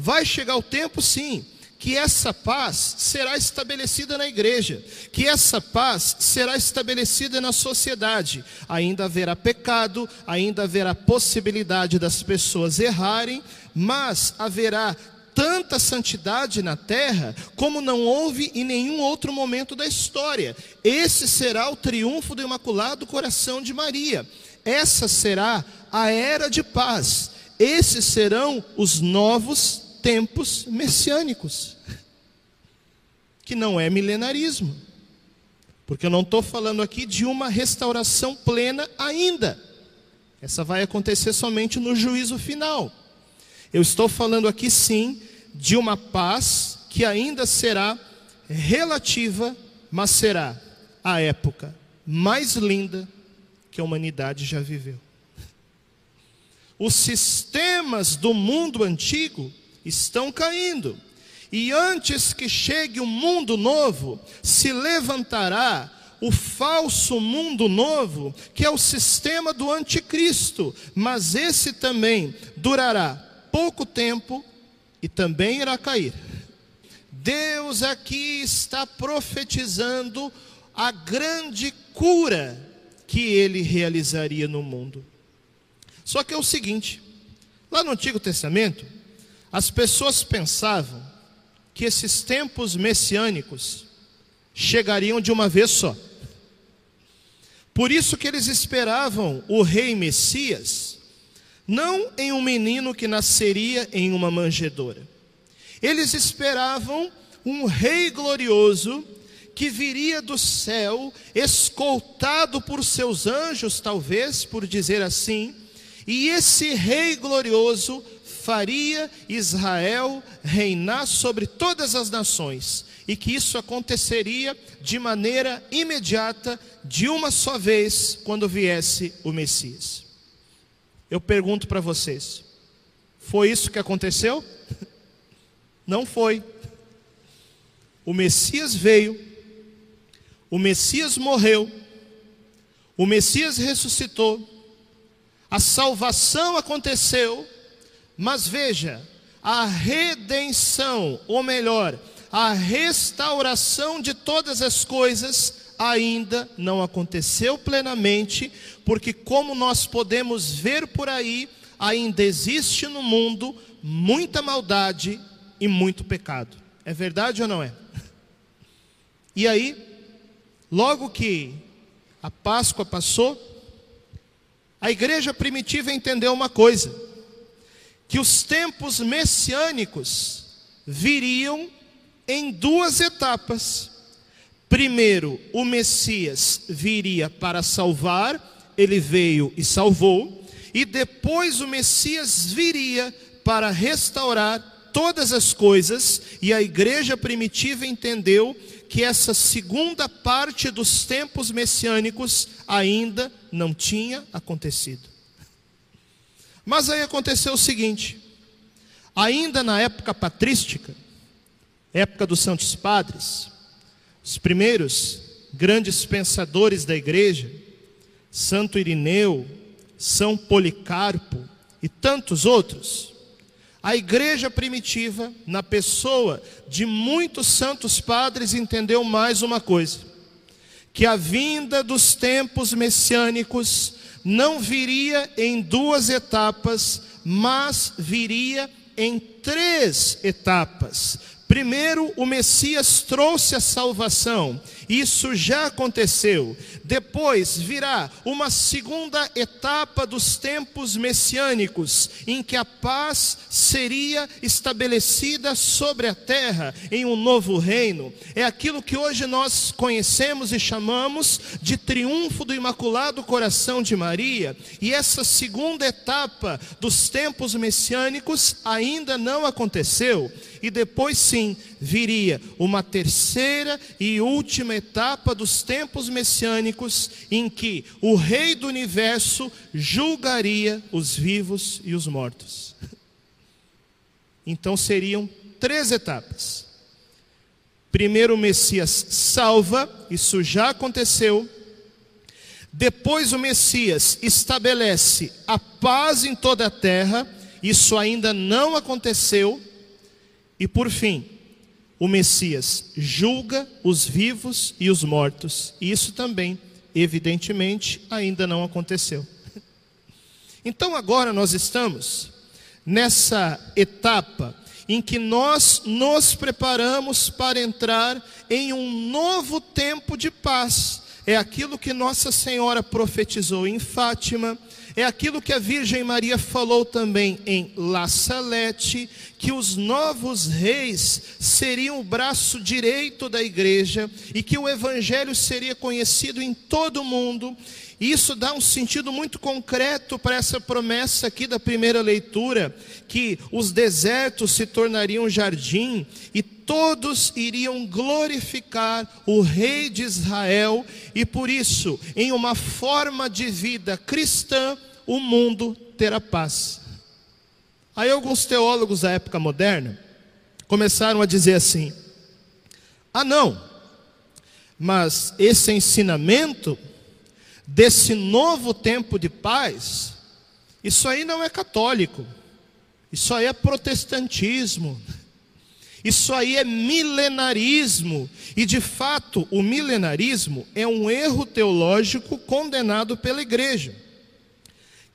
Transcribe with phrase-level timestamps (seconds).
[0.00, 1.44] Vai chegar o tempo, sim,
[1.76, 4.80] que essa paz será estabelecida na igreja,
[5.12, 8.44] que essa paz será estabelecida na sociedade.
[8.68, 13.42] Ainda haverá pecado, ainda haverá possibilidade das pessoas errarem,
[13.74, 14.96] mas haverá
[15.34, 20.56] tanta santidade na terra como não houve em nenhum outro momento da história.
[20.84, 24.24] Esse será o triunfo do Imaculado Coração de Maria.
[24.64, 27.30] Essa será a era de paz.
[27.58, 31.76] Esses serão os novos tempos messiânicos,
[33.44, 34.74] que não é milenarismo,
[35.86, 39.62] porque eu não estou falando aqui de uma restauração plena ainda,
[40.40, 42.90] essa vai acontecer somente no juízo final.
[43.70, 45.20] Eu estou falando aqui sim
[45.54, 47.98] de uma paz que ainda será
[48.48, 49.54] relativa,
[49.90, 50.58] mas será
[51.04, 53.06] a época mais linda
[53.70, 54.98] que a humanidade já viveu.
[56.78, 59.52] Os sistemas do mundo antigo
[59.84, 60.98] estão caindo.
[61.50, 68.64] E antes que chegue o um mundo novo, se levantará o falso mundo novo, que
[68.64, 73.14] é o sistema do anticristo, mas esse também durará
[73.52, 74.44] pouco tempo
[75.00, 76.12] e também irá cair.
[77.10, 80.32] Deus aqui está profetizando
[80.74, 82.58] a grande cura
[83.06, 85.04] que ele realizaria no mundo.
[86.04, 87.02] Só que é o seguinte:
[87.70, 88.84] lá no Antigo Testamento,
[89.52, 91.02] as pessoas pensavam
[91.72, 93.86] que esses tempos messiânicos
[94.52, 95.96] chegariam de uma vez só.
[97.72, 100.98] Por isso que eles esperavam o rei Messias,
[101.66, 105.06] não em um menino que nasceria em uma manjedoura.
[105.80, 107.12] Eles esperavam
[107.44, 109.04] um rei glorioso
[109.54, 115.54] que viria do céu, escoltado por seus anjos, talvez, por dizer assim,
[116.06, 118.02] e esse rei glorioso
[118.48, 127.10] faria Israel reinar sobre todas as nações, e que isso aconteceria de maneira imediata, de
[127.10, 130.02] uma só vez, quando viesse o Messias.
[131.10, 132.42] Eu pergunto para vocês:
[133.18, 134.42] foi isso que aconteceu?
[135.86, 136.42] Não foi.
[138.02, 139.20] O Messias veio,
[140.48, 141.70] o Messias morreu,
[142.96, 144.40] o Messias ressuscitou,
[145.50, 147.46] a salvação aconteceu,
[148.20, 149.00] mas veja,
[149.40, 151.96] a redenção, ou melhor,
[152.32, 158.50] a restauração de todas as coisas ainda não aconteceu plenamente,
[158.84, 161.48] porque, como nós podemos ver por aí,
[161.78, 165.20] ainda existe no mundo muita maldade
[165.60, 166.56] e muito pecado.
[166.84, 167.72] É verdade ou não é?
[169.36, 169.76] E aí,
[170.72, 171.54] logo que
[172.20, 173.40] a Páscoa passou,
[174.80, 177.07] a igreja primitiva entendeu uma coisa
[178.08, 180.46] que os tempos messiânicos
[180.86, 181.68] viriam
[182.26, 183.90] em duas etapas.
[184.68, 193.14] Primeiro, o Messias viria para salvar, ele veio e salvou, e depois o Messias viria
[193.44, 198.56] para restaurar todas as coisas, e a igreja primitiva entendeu
[198.88, 205.07] que essa segunda parte dos tempos messiânicos ainda não tinha acontecido.
[206.68, 208.18] Mas aí aconteceu o seguinte:
[209.16, 210.94] ainda na época patrística,
[211.94, 213.48] época dos Santos Padres,
[214.22, 215.18] os primeiros
[215.54, 217.50] grandes pensadores da igreja,
[218.30, 219.48] Santo Irineu,
[219.96, 221.42] São Policarpo
[221.82, 223.14] e tantos outros,
[223.82, 230.00] a igreja primitiva, na pessoa de muitos santos padres, entendeu mais uma coisa:
[230.92, 240.18] que a vinda dos tempos messiânicos não viria em duas etapas, mas viria em três
[240.22, 241.18] etapas.
[241.46, 246.56] Primeiro, o Messias trouxe a salvação, isso já aconteceu.
[246.82, 256.06] Depois virá uma segunda etapa dos tempos messiânicos, em que a paz seria estabelecida sobre
[256.06, 258.12] a terra em um novo reino.
[258.34, 264.56] É aquilo que hoje nós conhecemos e chamamos de triunfo do Imaculado Coração de Maria.
[264.80, 270.32] E essa segunda etapa dos tempos messiânicos ainda não aconteceu.
[270.62, 278.14] E depois sim viria uma terceira e última etapa dos tempos messiânicos em que o
[278.14, 282.74] Rei do universo julgaria os vivos e os mortos.
[284.46, 285.28] Então seriam
[285.60, 286.66] três etapas.
[287.92, 291.48] Primeiro, o Messias salva, isso já aconteceu.
[292.72, 297.26] Depois, o Messias estabelece a paz em toda a terra,
[297.62, 299.60] isso ainda não aconteceu.
[300.60, 301.37] E por fim,
[301.98, 305.74] o Messias julga os vivos e os mortos.
[305.80, 306.58] Isso também,
[306.94, 309.26] evidentemente, ainda não aconteceu.
[310.64, 312.30] Então agora nós estamos
[312.84, 314.54] nessa etapa
[314.88, 321.02] em que nós nos preparamos para entrar em um novo tempo de paz.
[321.26, 324.56] É aquilo que Nossa Senhora profetizou em Fátima,
[325.00, 329.08] é aquilo que a Virgem Maria falou também em La Salete,
[329.38, 335.76] que os novos reis seriam o braço direito da igreja e que o evangelho seria
[335.76, 337.56] conhecido em todo o mundo.
[338.00, 342.74] Isso dá um sentido muito concreto para essa promessa aqui da primeira leitura,
[343.06, 346.04] que os desertos se tornariam jardim
[346.34, 350.84] e todos iriam glorificar o rei de Israel,
[351.14, 354.76] e por isso, em uma forma de vida cristã,
[355.08, 356.82] o mundo terá paz.
[357.96, 359.98] Aí alguns teólogos da época moderna
[360.68, 361.94] começaram a dizer assim:
[363.12, 363.58] ah, não,
[364.78, 366.78] mas esse ensinamento
[367.66, 370.12] desse novo tempo de paz,
[370.84, 372.24] isso aí não é católico,
[373.10, 375.00] isso aí é protestantismo,
[376.04, 383.40] isso aí é milenarismo, e de fato o milenarismo é um erro teológico condenado pela
[383.40, 384.06] igreja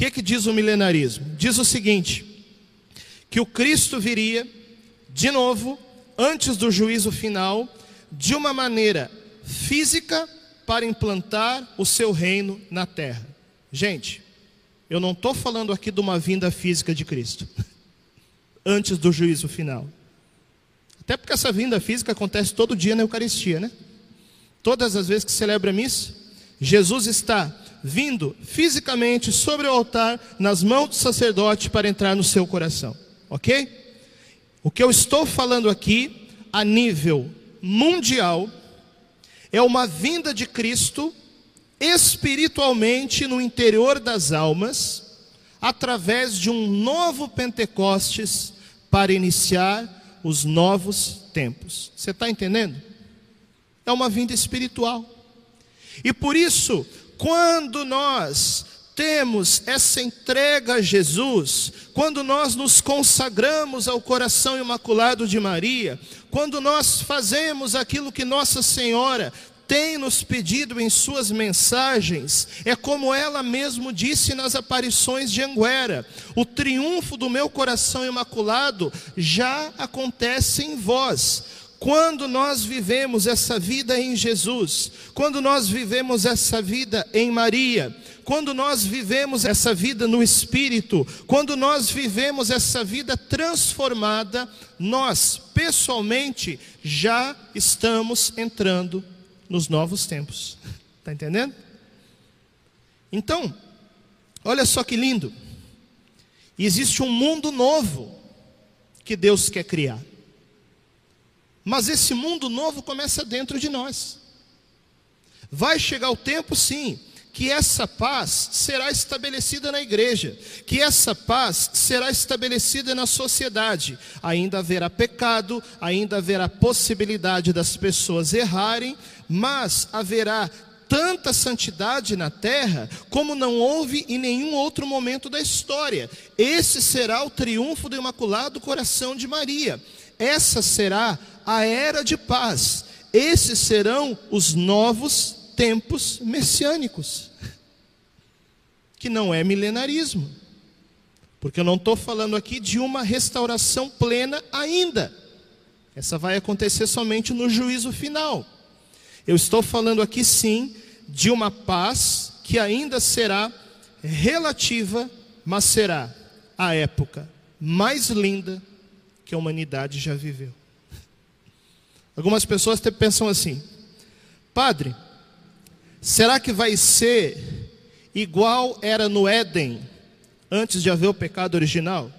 [0.00, 1.26] que, que diz o milenarismo?
[1.36, 2.24] Diz o seguinte:
[3.28, 4.48] que o Cristo viria
[5.12, 5.78] de novo,
[6.16, 7.68] antes do juízo final,
[8.10, 9.10] de uma maneira
[9.44, 10.26] física
[10.64, 13.26] para implantar o seu reino na terra.
[13.70, 14.22] Gente,
[14.88, 17.46] eu não estou falando aqui de uma vinda física de Cristo,
[18.64, 19.86] antes do juízo final.
[21.02, 23.70] Até porque essa vinda física acontece todo dia na Eucaristia, né?
[24.62, 26.14] Todas as vezes que celebra a missa,
[26.58, 32.46] Jesus está vindo fisicamente sobre o altar, nas mãos do sacerdote, para entrar no seu
[32.46, 32.96] coração.
[33.28, 33.68] Ok?
[34.62, 37.30] O que eu estou falando aqui, a nível
[37.62, 38.48] mundial,
[39.52, 41.14] é uma vinda de Cristo
[41.78, 45.18] espiritualmente no interior das almas,
[45.60, 48.52] através de um novo Pentecostes
[48.90, 51.90] para iniciar os novos tempos.
[51.96, 52.80] Você está entendendo?
[53.86, 55.04] É uma vinda espiritual.
[56.04, 56.86] E por isso,
[57.20, 58.64] quando nós
[58.96, 66.00] temos essa entrega a Jesus, quando nós nos consagramos ao coração imaculado de Maria,
[66.30, 69.30] quando nós fazemos aquilo que Nossa Senhora
[69.68, 76.06] tem nos pedido em suas mensagens, é como ela mesmo disse nas aparições de Anguera:
[76.34, 81.44] o triunfo do meu coração imaculado já acontece em vós.
[81.80, 88.52] Quando nós vivemos essa vida em Jesus, quando nós vivemos essa vida em Maria, quando
[88.52, 94.46] nós vivemos essa vida no Espírito, quando nós vivemos essa vida transformada,
[94.78, 99.02] nós, pessoalmente, já estamos entrando
[99.48, 100.58] nos novos tempos.
[100.98, 101.54] Está entendendo?
[103.10, 103.54] Então,
[104.44, 105.32] olha só que lindo.
[106.58, 108.20] Existe um mundo novo
[109.02, 110.09] que Deus quer criar.
[111.64, 114.18] Mas esse mundo novo começa dentro de nós.
[115.50, 116.98] Vai chegar o tempo, sim,
[117.32, 120.36] que essa paz será estabelecida na igreja,
[120.66, 123.98] que essa paz será estabelecida na sociedade.
[124.22, 128.96] Ainda haverá pecado, ainda haverá possibilidade das pessoas errarem,
[129.28, 130.50] mas haverá
[130.88, 136.10] tanta santidade na terra como não houve em nenhum outro momento da história.
[136.36, 139.80] Esse será o triunfo do Imaculado Coração de Maria.
[140.18, 141.16] Essa será
[141.50, 142.84] a era de paz.
[143.12, 147.32] Esses serão os novos tempos messiânicos,
[148.96, 150.30] que não é milenarismo,
[151.40, 155.12] porque eu não estou falando aqui de uma restauração plena ainda.
[155.96, 158.46] Essa vai acontecer somente no juízo final.
[159.26, 160.76] Eu estou falando aqui sim
[161.08, 163.52] de uma paz que ainda será
[164.00, 165.10] relativa,
[165.44, 166.14] mas será
[166.56, 167.28] a época
[167.60, 168.62] mais linda
[169.24, 170.59] que a humanidade já viveu.
[172.16, 173.62] Algumas pessoas pensam assim:
[174.52, 174.94] Padre,
[176.00, 177.70] será que vai ser
[178.14, 179.80] igual era no Éden,
[180.50, 182.10] antes de haver o pecado original?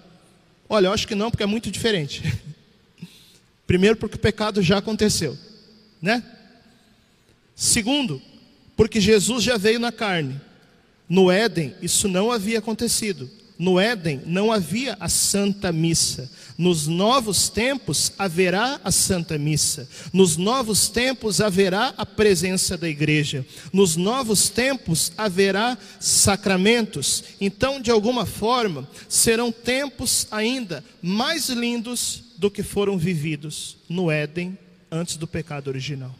[0.68, 2.22] Olha, eu acho que não, porque é muito diferente.
[3.66, 5.36] Primeiro, porque o pecado já aconteceu,
[6.00, 6.22] né?
[7.54, 8.20] Segundo,
[8.76, 10.40] porque Jesus já veio na carne.
[11.08, 13.30] No Éden, isso não havia acontecido.
[13.62, 16.28] No Éden não havia a Santa Missa.
[16.58, 19.88] Nos novos tempos haverá a Santa Missa.
[20.12, 23.46] Nos novos tempos haverá a presença da igreja.
[23.72, 27.22] Nos novos tempos haverá sacramentos.
[27.40, 34.58] Então, de alguma forma, serão tempos ainda mais lindos do que foram vividos no Éden
[34.90, 36.12] antes do pecado original.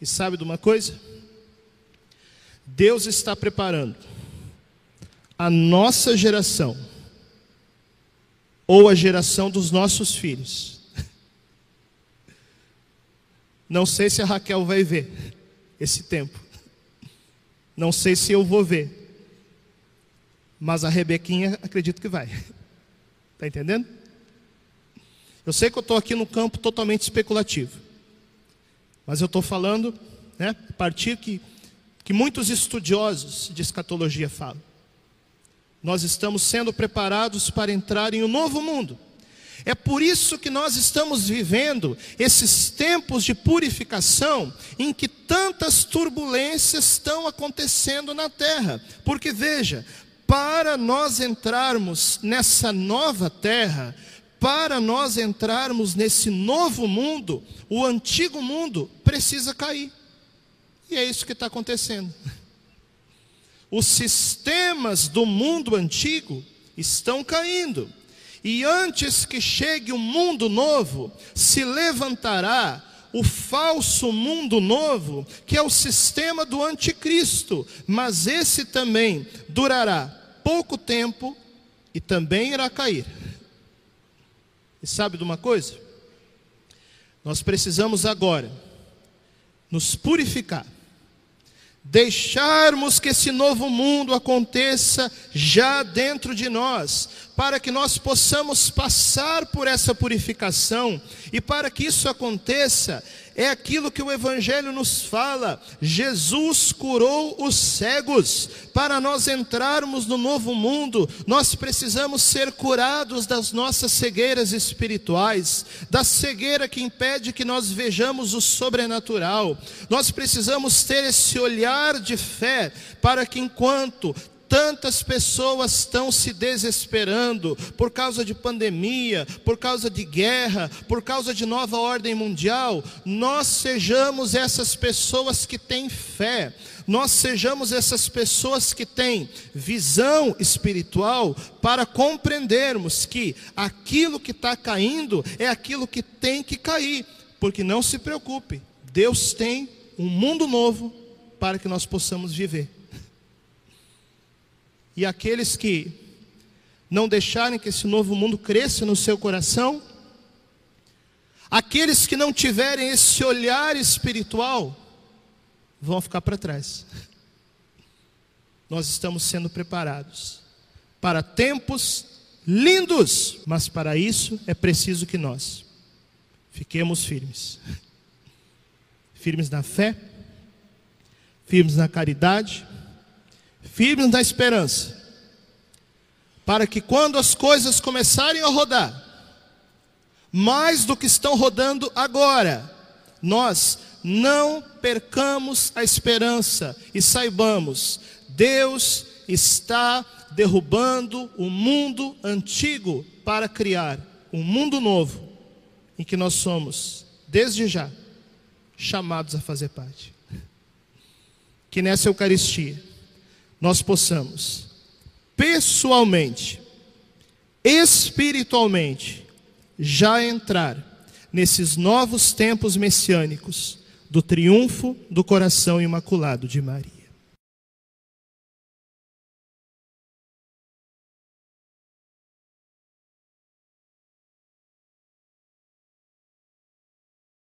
[0.00, 0.98] E sabe de uma coisa?
[2.66, 4.15] Deus está preparando
[5.38, 6.76] a nossa geração,
[8.66, 10.80] ou a geração dos nossos filhos.
[13.68, 15.34] Não sei se a Raquel vai ver
[15.78, 16.40] esse tempo.
[17.76, 19.04] Não sei se eu vou ver.
[20.58, 22.26] Mas a Rebequinha acredito que vai.
[23.34, 23.86] Está entendendo?
[25.44, 27.78] Eu sei que eu estou aqui no campo totalmente especulativo.
[29.06, 29.94] Mas eu estou falando,
[30.38, 31.40] né, a partir que,
[32.02, 34.60] que muitos estudiosos de escatologia falam.
[35.86, 38.98] Nós estamos sendo preparados para entrar em um novo mundo.
[39.64, 46.84] É por isso que nós estamos vivendo esses tempos de purificação em que tantas turbulências
[46.94, 48.82] estão acontecendo na terra.
[49.04, 49.86] Porque veja,
[50.26, 53.94] para nós entrarmos nessa nova terra,
[54.40, 59.92] para nós entrarmos nesse novo mundo, o antigo mundo precisa cair.
[60.90, 62.12] E é isso que está acontecendo.
[63.70, 66.44] Os sistemas do mundo antigo
[66.76, 67.90] estão caindo.
[68.44, 72.82] E antes que chegue o um mundo novo, se levantará
[73.12, 77.66] o falso mundo novo, que é o sistema do anticristo.
[77.86, 80.06] Mas esse também durará
[80.44, 81.36] pouco tempo
[81.92, 83.06] e também irá cair.
[84.82, 85.76] E sabe de uma coisa?
[87.24, 88.52] Nós precisamos agora
[89.68, 90.64] nos purificar
[91.88, 99.46] deixarmos que esse novo mundo aconteça já dentro de nós, para que nós possamos passar
[99.46, 101.00] por essa purificação,
[101.32, 103.02] e para que isso aconteça,
[103.36, 108.48] é aquilo que o Evangelho nos fala: Jesus curou os cegos.
[108.72, 116.02] Para nós entrarmos no novo mundo, nós precisamos ser curados das nossas cegueiras espirituais, da
[116.02, 119.56] cegueira que impede que nós vejamos o sobrenatural.
[119.90, 124.14] Nós precisamos ter esse olhar de fé para que enquanto
[124.48, 131.34] Tantas pessoas estão se desesperando por causa de pandemia, por causa de guerra, por causa
[131.34, 132.82] de nova ordem mundial.
[133.04, 136.54] Nós sejamos essas pessoas que têm fé,
[136.86, 145.24] nós sejamos essas pessoas que têm visão espiritual para compreendermos que aquilo que está caindo
[145.38, 147.04] é aquilo que tem que cair,
[147.40, 148.62] porque não se preocupe,
[148.92, 150.94] Deus tem um mundo novo
[151.40, 152.75] para que nós possamos viver.
[154.96, 155.92] E aqueles que
[156.90, 159.82] não deixarem que esse novo mundo cresça no seu coração,
[161.50, 164.74] aqueles que não tiverem esse olhar espiritual,
[165.80, 166.86] vão ficar para trás.
[168.70, 170.40] Nós estamos sendo preparados
[171.00, 172.06] para tempos
[172.46, 175.64] lindos, mas para isso é preciso que nós
[176.50, 177.58] fiquemos firmes.
[179.14, 179.94] Firmes na fé,
[181.46, 182.66] firmes na caridade,
[183.76, 184.96] firmes na esperança,
[186.46, 189.04] para que quando as coisas começarem a rodar,
[190.32, 192.74] mais do que estão rodando agora,
[193.20, 204.00] nós não percamos a esperança e saibamos, Deus está derrubando o mundo antigo para criar
[204.32, 205.28] um mundo novo,
[205.98, 207.90] em que nós somos, desde já,
[208.74, 210.14] chamados a fazer parte.
[211.70, 212.85] Que nessa Eucaristia,
[213.66, 214.68] nós possamos,
[215.36, 216.62] pessoalmente,
[217.64, 219.26] espiritualmente,
[219.76, 226.95] já entrar nesses novos tempos messiânicos do triunfo do coração imaculado de Maria.